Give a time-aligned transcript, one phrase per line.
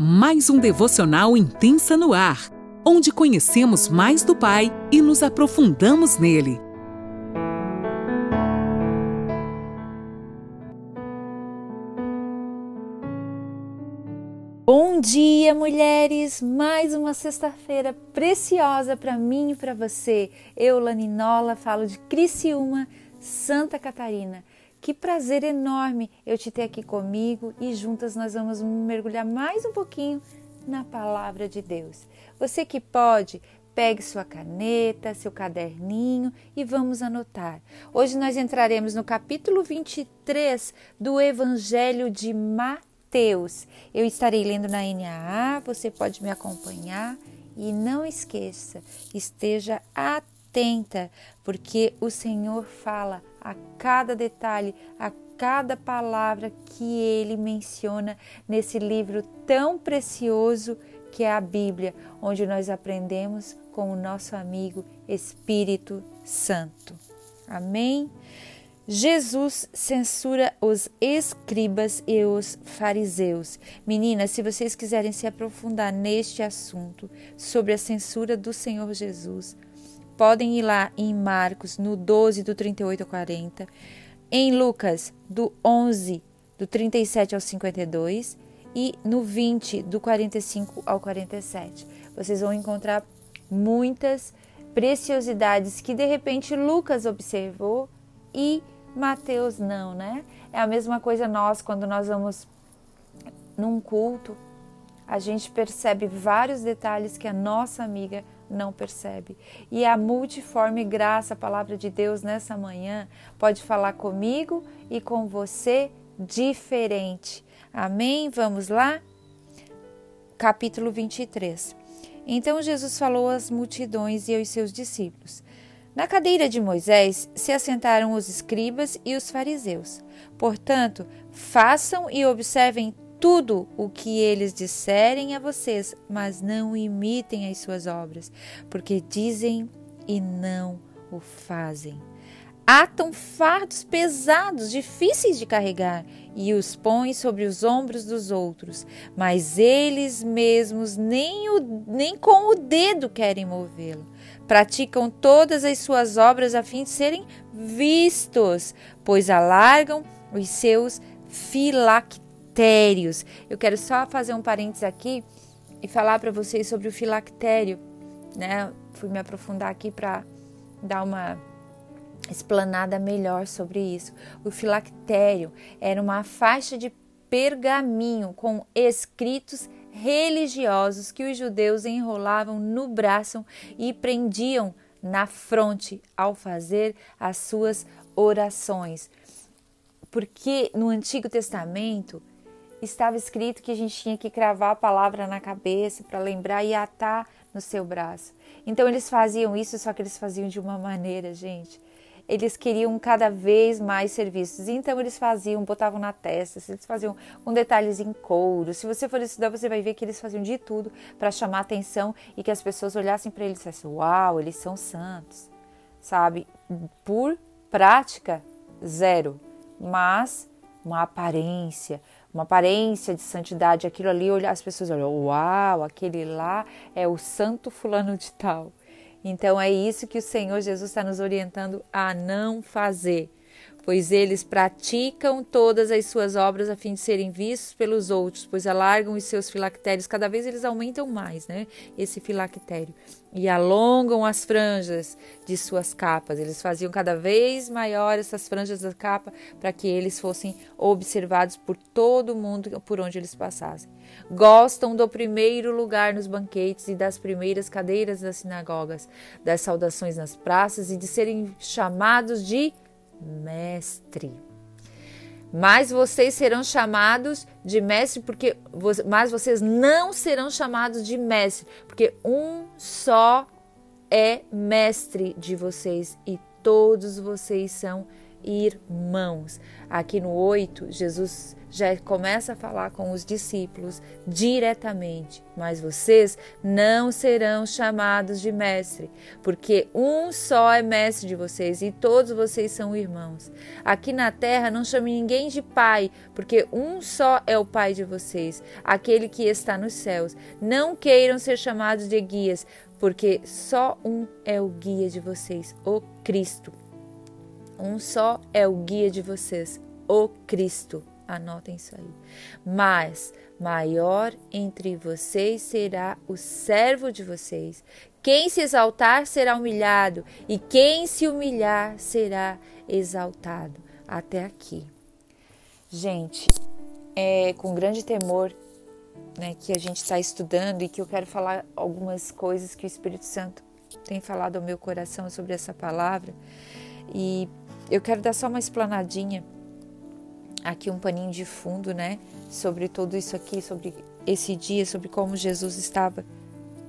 [0.00, 2.52] mais um devocional intensa no ar,
[2.86, 6.60] onde conhecemos mais do Pai e nos aprofundamos nele.
[14.64, 16.40] Bom dia, mulheres!
[16.40, 20.30] Mais uma sexta-feira preciosa para mim e para você.
[20.56, 22.86] Eu, Laninola, falo de Criciúma,
[23.18, 24.44] Santa Catarina.
[24.80, 29.72] Que prazer enorme eu te ter aqui comigo e juntas nós vamos mergulhar mais um
[29.72, 30.22] pouquinho
[30.66, 32.06] na palavra de Deus.
[32.38, 33.42] Você que pode,
[33.74, 37.60] pegue sua caneta, seu caderninho e vamos anotar.
[37.92, 43.66] Hoje nós entraremos no capítulo 23 do Evangelho de Mateus.
[43.92, 47.18] Eu estarei lendo na NAA, você pode me acompanhar
[47.56, 48.80] e não esqueça,
[49.12, 49.82] esteja
[50.58, 51.10] atenta,
[51.44, 58.16] porque o Senhor fala a cada detalhe, a cada palavra que ele menciona
[58.48, 60.76] nesse livro tão precioso
[61.12, 66.94] que é a Bíblia, onde nós aprendemos com o nosso amigo Espírito Santo.
[67.46, 68.10] Amém?
[68.86, 73.60] Jesus censura os escribas e os fariseus.
[73.86, 79.56] Meninas, se vocês quiserem se aprofundar neste assunto sobre a censura do Senhor Jesus,
[80.18, 83.68] podem ir lá em Marcos, no 12, do 38 ao 40,
[84.32, 86.20] em Lucas, do 11,
[86.58, 88.36] do 37 ao 52
[88.74, 91.86] e no 20, do 45 ao 47.
[92.16, 93.06] Vocês vão encontrar
[93.48, 94.34] muitas
[94.74, 97.88] preciosidades que de repente Lucas observou
[98.34, 98.60] e
[98.96, 100.24] Mateus não, né?
[100.52, 102.46] É a mesma coisa nós quando nós vamos
[103.56, 104.36] num culto,
[105.06, 109.36] a gente percebe vários detalhes que a nossa amiga não percebe.
[109.70, 115.26] E a multiforme graça, a palavra de Deus nessa manhã, pode falar comigo e com
[115.26, 117.44] você diferente.
[117.72, 118.30] Amém?
[118.30, 119.00] Vamos lá?
[120.36, 121.76] Capítulo 23.
[122.26, 125.42] Então Jesus falou às multidões e aos seus discípulos:
[125.94, 130.02] Na cadeira de Moisés se assentaram os escribas e os fariseus.
[130.36, 137.58] Portanto, façam e observem tudo o que eles disserem a vocês, mas não imitem as
[137.58, 138.30] suas obras,
[138.70, 139.68] porque dizem
[140.06, 140.80] e não
[141.10, 142.00] o fazem.
[142.66, 146.04] Atam fardos pesados, difíceis de carregar,
[146.36, 148.86] e os põem sobre os ombros dos outros,
[149.16, 154.06] mas eles mesmos nem, o, nem com o dedo querem movê-lo.
[154.46, 162.27] Praticam todas as suas obras a fim de serem vistos, pois alargam os seus filactérios
[162.58, 163.24] filactérios.
[163.48, 165.22] Eu quero só fazer um parênteses aqui
[165.80, 167.78] e falar para vocês sobre o filactério,
[168.36, 168.72] né?
[168.94, 170.24] Fui me aprofundar aqui para
[170.82, 171.38] dar uma
[172.28, 174.12] explanada melhor sobre isso.
[174.44, 176.92] O filactério era uma faixa de
[177.30, 183.46] pergaminho com escritos religiosos que os judeus enrolavam no braço
[183.78, 187.86] e prendiam na fronte ao fazer as suas
[188.16, 189.08] orações.
[190.10, 192.20] Porque no Antigo Testamento
[192.80, 196.74] estava escrito que a gente tinha que cravar a palavra na cabeça para lembrar e
[196.74, 198.34] atar no seu braço.
[198.66, 201.80] Então eles faziam isso, só que eles faziam de uma maneira, gente.
[202.28, 207.54] Eles queriam cada vez mais serviços, então eles faziam, botavam na testa, eles faziam com
[207.54, 208.74] detalhes em couro.
[208.74, 212.14] Se você for estudar, você vai ver que eles faziam de tudo para chamar atenção
[212.36, 215.48] e que as pessoas olhassem para eles e dissessem: Uau, eles são santos,
[216.02, 216.46] sabe?
[217.02, 217.38] Por
[217.70, 218.42] prática,
[218.84, 219.40] zero,
[219.80, 220.50] mas
[220.84, 222.00] uma aparência,
[222.32, 227.16] uma aparência de santidade, aquilo ali, olhar as pessoas olham, uau, aquele lá é o
[227.16, 228.72] santo fulano de tal.
[229.24, 233.30] Então é isso que o Senhor Jesus está nos orientando a não fazer
[233.88, 238.66] pois eles praticam todas as suas obras a fim de serem vistos pelos outros, pois
[238.66, 241.66] alargam os seus filactérios, cada vez eles aumentam mais, né?
[241.96, 242.94] Esse filactério.
[243.32, 245.16] E alongam as franjas
[245.46, 246.38] de suas capas.
[246.38, 251.74] Eles faziam cada vez maior essas franjas da capa para que eles fossem observados por
[251.74, 253.88] todo mundo por onde eles passassem.
[254.30, 259.08] Gostam do primeiro lugar nos banquetes e das primeiras cadeiras das sinagogas,
[259.42, 262.74] das saudações nas praças e de serem chamados de
[263.20, 264.32] mestre.
[265.52, 268.56] Mas vocês serão chamados de mestre porque
[269.06, 273.46] mas vocês não serão chamados de mestre, porque um só
[274.10, 278.06] é mestre de vocês e todos vocês são
[278.44, 279.60] irmãos.
[279.88, 287.12] Aqui no 8, Jesus já começa a falar com os discípulos diretamente, mas vocês não
[287.12, 289.10] serão chamados de mestre,
[289.42, 293.52] porque um só é mestre de vocês e todos vocês são irmãos.
[293.84, 298.04] Aqui na terra não chame ninguém de pai, porque um só é o pai de
[298.04, 300.36] vocês, aquele que está nos céus.
[300.60, 302.66] Não queiram ser chamados de guias,
[302.98, 306.87] porque só um é o guia de vocês, o Cristo.
[307.78, 311.02] Um só é o guia de vocês, o Cristo.
[311.26, 312.10] Anotem isso aí.
[312.64, 317.84] Mas maior entre vocês será o servo de vocês.
[318.22, 322.58] Quem se exaltar será humilhado, e quem se humilhar será
[322.88, 323.80] exaltado.
[324.06, 324.86] Até aqui.
[325.90, 326.48] Gente,
[327.14, 328.54] é com grande temor
[329.38, 332.86] né, que a gente está estudando e que eu quero falar algumas coisas que o
[332.86, 333.62] Espírito Santo
[334.04, 336.34] tem falado ao meu coração sobre essa palavra.
[337.14, 337.48] E
[337.90, 339.44] eu quero dar só uma explanadinha
[340.64, 342.18] aqui um paninho de fundo, né,
[342.50, 343.94] sobre tudo isso aqui, sobre
[344.26, 346.24] esse dia, sobre como Jesus estava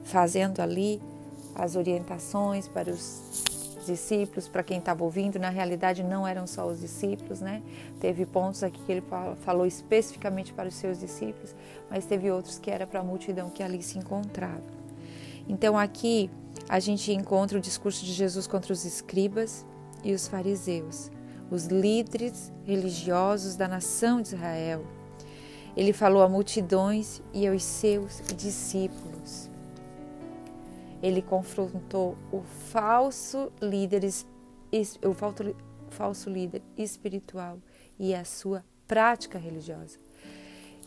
[0.03, 1.01] fazendo ali
[1.55, 3.45] as orientações para os
[3.85, 7.61] discípulos, para quem estava ouvindo, na realidade não eram só os discípulos, né?
[7.99, 9.03] Teve pontos aqui que ele
[9.41, 11.55] falou especificamente para os seus discípulos,
[11.89, 14.61] mas teve outros que era para a multidão que ali se encontrava.
[15.47, 16.29] Então aqui
[16.67, 19.65] a gente encontra o discurso de Jesus contra os escribas
[20.03, 21.11] e os fariseus
[21.51, 24.85] os líderes religiosos da nação de Israel.
[25.75, 29.49] Ele falou a multidões e aos seus discípulos.
[31.01, 34.03] Ele confrontou o falso líder,
[35.03, 37.57] o falso líder espiritual
[37.97, 39.97] e a sua prática religiosa.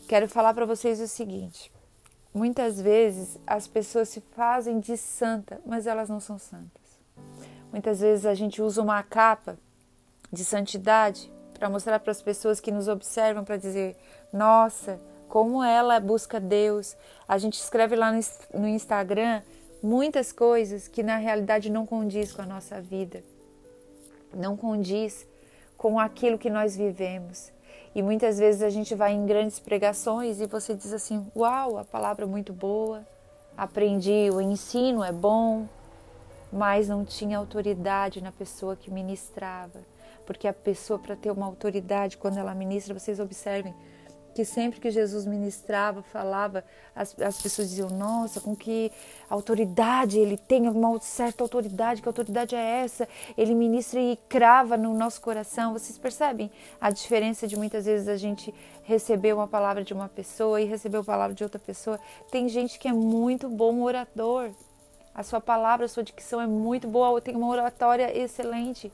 [0.07, 1.71] Quero falar para vocês o seguinte:
[2.33, 6.82] muitas vezes as pessoas se fazem de santa, mas elas não são santas.
[7.73, 9.57] Muitas vezes a gente usa uma capa
[10.31, 13.97] de santidade para mostrar para as pessoas que nos observam para dizer:
[14.31, 16.95] nossa, como ela busca Deus.
[17.27, 18.11] A gente escreve lá
[18.53, 19.41] no Instagram
[19.81, 23.23] muitas coisas que na realidade não condiz com a nossa vida,
[24.31, 25.27] não condiz
[25.75, 27.51] com aquilo que nós vivemos.
[27.95, 31.83] E muitas vezes a gente vai em grandes pregações e você diz assim: Uau, a
[31.83, 33.03] palavra é muito boa,
[33.57, 35.67] aprendi, o ensino é bom,
[36.53, 39.81] mas não tinha autoridade na pessoa que ministrava
[40.25, 43.73] porque a pessoa, para ter uma autoridade, quando ela ministra, vocês observem
[44.33, 46.65] que sempre que Jesus ministrava, falava,
[46.95, 48.91] as, as pessoas diziam: Nossa, com que
[49.29, 53.07] autoridade ele tem, uma certa autoridade, que autoridade é essa?
[53.37, 55.73] Ele ministra e crava no nosso coração.
[55.73, 56.51] Vocês percebem
[56.81, 58.53] a diferença de muitas vezes a gente
[58.83, 61.99] receber uma palavra de uma pessoa e receber a palavra de outra pessoa?
[62.31, 64.51] Tem gente que é muito bom orador.
[65.13, 68.91] A sua palavra, a sua dicção é muito boa, tem uma oratória excelente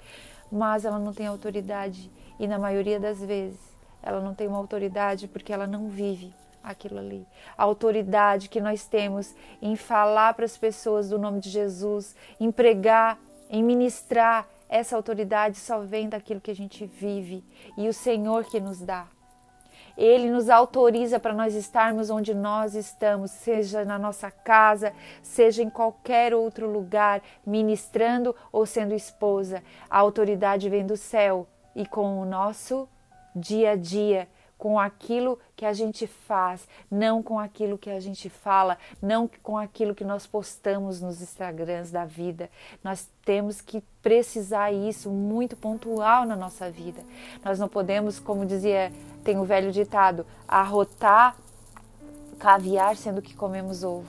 [0.52, 3.60] mas ela não tem autoridade e na maioria das vezes
[4.02, 6.34] ela não tem uma autoridade porque ela não vive
[6.64, 7.26] aquilo ali.
[7.58, 12.52] A autoridade que nós temos em falar para as pessoas do nome de Jesus, em
[12.52, 13.20] pregar,
[13.50, 17.44] em ministrar, essa autoridade só vem daquilo que a gente vive
[17.78, 19.08] e o Senhor que nos dá.
[20.00, 25.70] Ele nos autoriza para nós estarmos onde nós estamos, seja na nossa casa, seja em
[25.70, 29.62] qualquer outro lugar, ministrando ou sendo esposa.
[29.90, 32.88] A autoridade vem do céu e com o nosso
[33.36, 34.26] dia a dia
[34.60, 39.58] com aquilo que a gente faz, não com aquilo que a gente fala, não com
[39.58, 42.50] aquilo que nós postamos nos Instagrams da vida.
[42.84, 47.02] Nós temos que precisar isso muito pontual na nossa vida.
[47.44, 48.92] Nós não podemos, como dizia,
[49.24, 51.38] tem o velho ditado, arrotar
[52.38, 54.08] caviar sendo que comemos ovo.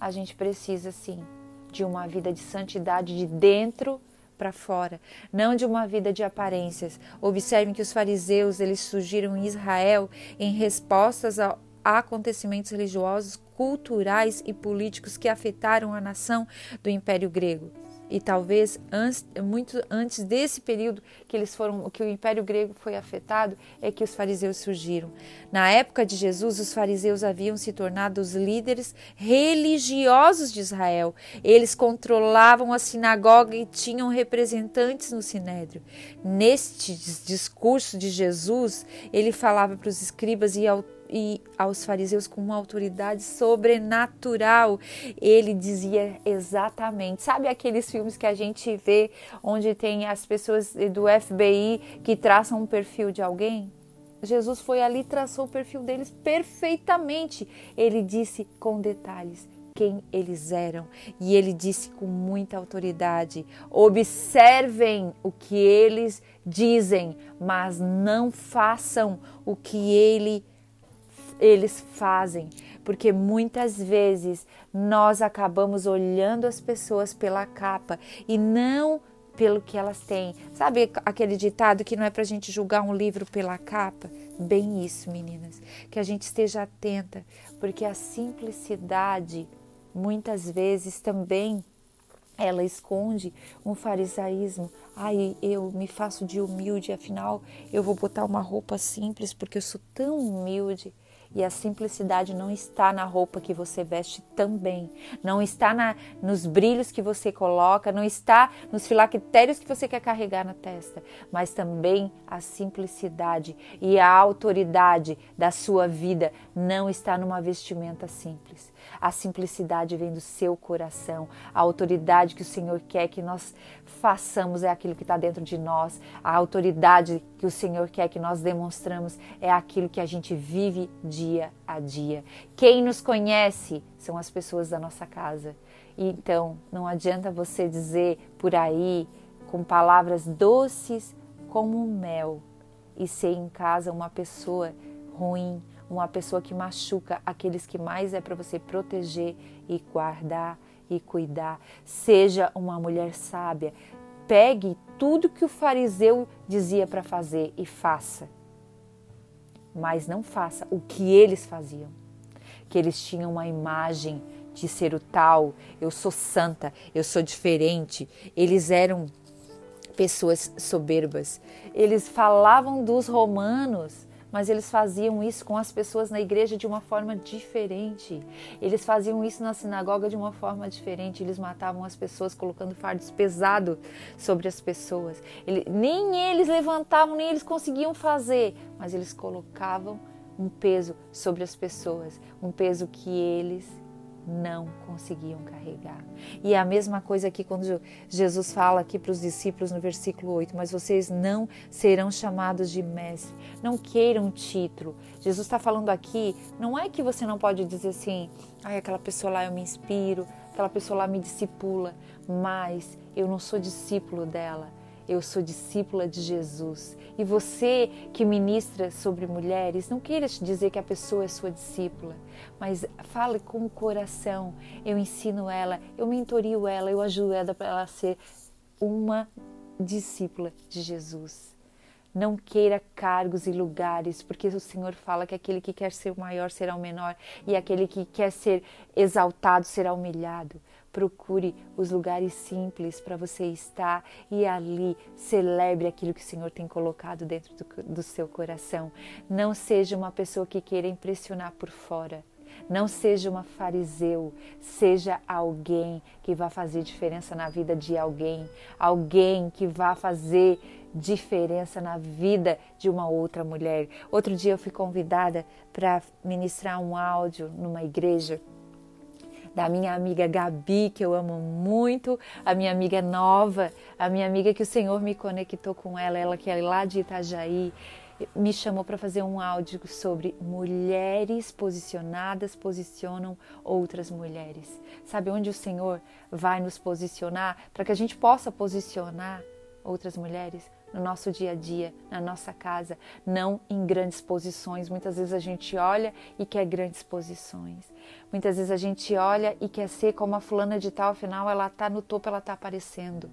[0.00, 1.24] A gente precisa sim
[1.70, 4.00] de uma vida de santidade de dentro
[4.42, 5.00] para fora,
[5.32, 6.98] não de uma vida de aparências.
[7.20, 14.52] Observem que os fariseus eles surgiram em Israel em respostas a acontecimentos religiosos, culturais e
[14.52, 16.44] políticos que afetaram a nação
[16.82, 17.81] do Império Grego
[18.12, 22.94] e talvez antes, muito antes desse período que eles foram, que o Império Grego foi
[22.94, 25.10] afetado, é que os fariseus surgiram.
[25.50, 31.14] Na época de Jesus, os fariseus haviam se tornado os líderes religiosos de Israel.
[31.42, 35.82] Eles controlavam a sinagoga e tinham representantes no sinédrio.
[36.22, 42.40] Neste discurso de Jesus, ele falava para os escribas e autores e aos fariseus com
[42.40, 44.80] uma autoridade sobrenatural.
[45.20, 47.22] Ele dizia exatamente.
[47.22, 49.10] Sabe aqueles filmes que a gente vê
[49.42, 53.70] onde tem as pessoas do FBI que traçam um perfil de alguém?
[54.22, 57.46] Jesus foi ali e traçou o perfil deles perfeitamente.
[57.76, 60.86] Ele disse com detalhes quem eles eram.
[61.20, 69.56] E ele disse com muita autoridade: observem o que eles dizem, mas não façam o
[69.56, 70.44] que ele,
[71.42, 72.48] eles fazem.
[72.84, 79.00] Porque muitas vezes nós acabamos olhando as pessoas pela capa e não
[79.36, 80.34] pelo que elas têm.
[80.52, 84.10] Sabe aquele ditado que não é para a gente julgar um livro pela capa?
[84.38, 85.60] Bem isso, meninas.
[85.90, 87.24] Que a gente esteja atenta,
[87.58, 89.48] porque a simplicidade
[89.94, 91.64] muitas vezes também
[92.36, 93.32] ela esconde
[93.64, 94.70] um farisaísmo.
[94.96, 99.62] Ai, eu me faço de humilde, afinal eu vou botar uma roupa simples porque eu
[99.62, 100.92] sou tão humilde.
[101.34, 104.90] E a simplicidade não está na roupa que você veste também,
[105.22, 110.00] não está na, nos brilhos que você coloca, não está nos filactérios que você quer
[110.00, 117.16] carregar na testa, mas também a simplicidade e a autoridade da sua vida não está
[117.16, 118.72] numa vestimenta simples.
[119.00, 121.28] A simplicidade vem do seu coração.
[121.54, 125.58] A autoridade que o Senhor quer que nós façamos é aquilo que está dentro de
[125.58, 126.00] nós.
[126.22, 130.90] A autoridade que o Senhor quer que nós demonstramos é aquilo que a gente vive
[131.22, 132.24] dia a dia.
[132.56, 135.54] Quem nos conhece são as pessoas da nossa casa.
[135.96, 139.06] Então, não adianta você dizer por aí
[139.50, 141.14] com palavras doces
[141.48, 142.40] como mel
[142.96, 144.72] e ser em casa uma pessoa
[145.16, 149.36] ruim, uma pessoa que machuca aqueles que mais é para você proteger
[149.68, 151.60] e guardar e cuidar.
[151.84, 153.72] Seja uma mulher sábia.
[154.26, 158.28] Pegue tudo que o fariseu dizia para fazer e faça.
[159.74, 161.88] Mas não faça o que eles faziam.
[162.68, 164.22] Que eles tinham uma imagem
[164.54, 168.08] de ser o tal, eu sou santa, eu sou diferente.
[168.36, 169.06] Eles eram
[169.96, 171.40] pessoas soberbas.
[171.74, 176.80] Eles falavam dos romanos mas eles faziam isso com as pessoas na igreja de uma
[176.80, 178.20] forma diferente.
[178.60, 181.22] Eles faziam isso na sinagoga de uma forma diferente.
[181.22, 183.76] Eles matavam as pessoas colocando fardos pesados
[184.16, 185.22] sobre as pessoas.
[185.46, 190.00] Ele, nem eles levantavam, nem eles conseguiam fazer, mas eles colocavam
[190.38, 193.81] um peso sobre as pessoas, um peso que eles
[194.26, 196.04] não conseguiam carregar.
[196.42, 200.32] E é a mesma coisa aqui quando Jesus fala aqui para os discípulos no versículo
[200.32, 204.94] 8: Mas vocês não serão chamados de mestre, não queiram título.
[205.20, 208.30] Jesus está falando aqui, não é que você não pode dizer assim,
[208.64, 211.94] ai, aquela pessoa lá eu me inspiro, aquela pessoa lá me discipula,
[212.28, 216.96] mas eu não sou discípulo dela eu sou discípula de Jesus.
[217.18, 222.16] E você que ministra sobre mulheres, não queira dizer que a pessoa é sua discípula,
[222.58, 224.54] mas fale com o coração.
[224.84, 228.16] Eu ensino ela, eu mentorio ela, eu ajudo ela para ela ser
[228.80, 229.28] uma
[229.78, 231.52] discípula de Jesus.
[232.14, 236.20] Não queira cargos e lugares, porque o Senhor fala que aquele que quer ser o
[236.20, 237.16] maior será o menor
[237.46, 238.62] e aquele que quer ser
[238.94, 240.60] exaltado será humilhado.
[240.92, 246.68] Procure os lugares simples para você estar e ali celebre aquilo que o Senhor tem
[246.68, 248.92] colocado dentro do, do seu coração.
[249.28, 252.22] Não seja uma pessoa que queira impressionar por fora.
[252.68, 259.50] Não seja uma fariseu, seja alguém que vá fazer diferença na vida de alguém, alguém
[259.50, 260.60] que vá fazer
[260.94, 263.88] diferença na vida de uma outra mulher.
[264.10, 268.40] Outro dia eu fui convidada para ministrar um áudio numa igreja
[269.54, 274.54] da minha amiga Gabi, que eu amo muito, a minha amiga nova, a minha amiga
[274.54, 277.72] que o Senhor me conectou com ela, ela que é lá de Itajaí,
[278.34, 284.80] me chamou para fazer um áudio sobre mulheres posicionadas posicionam outras mulheres.
[285.04, 289.42] Sabe onde o Senhor vai nos posicionar para que a gente possa posicionar
[289.82, 290.70] outras mulheres?
[290.92, 294.88] No nosso dia a dia, na nossa casa, não em grandes posições.
[294.88, 297.92] Muitas vezes a gente olha e quer grandes posições.
[298.30, 301.66] Muitas vezes a gente olha e quer ser como a fulana de tal, afinal ela
[301.66, 303.30] está no topo, ela está aparecendo.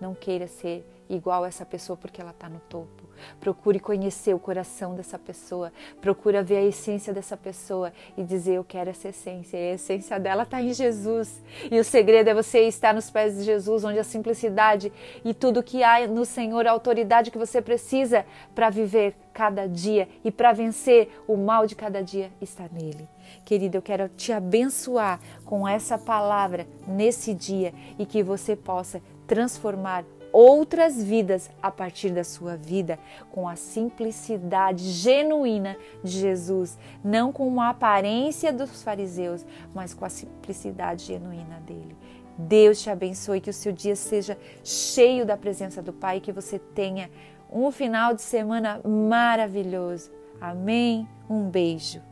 [0.00, 2.99] Não queira ser igual essa pessoa porque ela está no topo.
[3.40, 5.72] Procure conhecer o coração dessa pessoa.
[6.00, 9.56] Procure ver a essência dessa pessoa e dizer: Eu quero essa essência.
[9.56, 11.42] E a essência dela está em Jesus.
[11.70, 14.92] E o segredo é você estar nos pés de Jesus, onde a simplicidade
[15.24, 18.24] e tudo que há no Senhor, a autoridade que você precisa
[18.54, 23.08] para viver cada dia e para vencer o mal de cada dia está nele.
[23.44, 30.04] Querida, eu quero te abençoar com essa palavra nesse dia e que você possa transformar
[30.32, 32.98] outras vidas a partir da sua vida,
[33.30, 39.44] com a simplicidade genuína de Jesus, não com a aparência dos fariseus,
[39.74, 41.96] mas com a simplicidade genuína dele.
[42.38, 46.58] Deus te abençoe, que o seu dia seja cheio da presença do Pai, que você
[46.58, 47.10] tenha
[47.52, 50.10] um final de semana maravilhoso.
[50.40, 51.06] Amém?
[51.28, 52.09] Um beijo.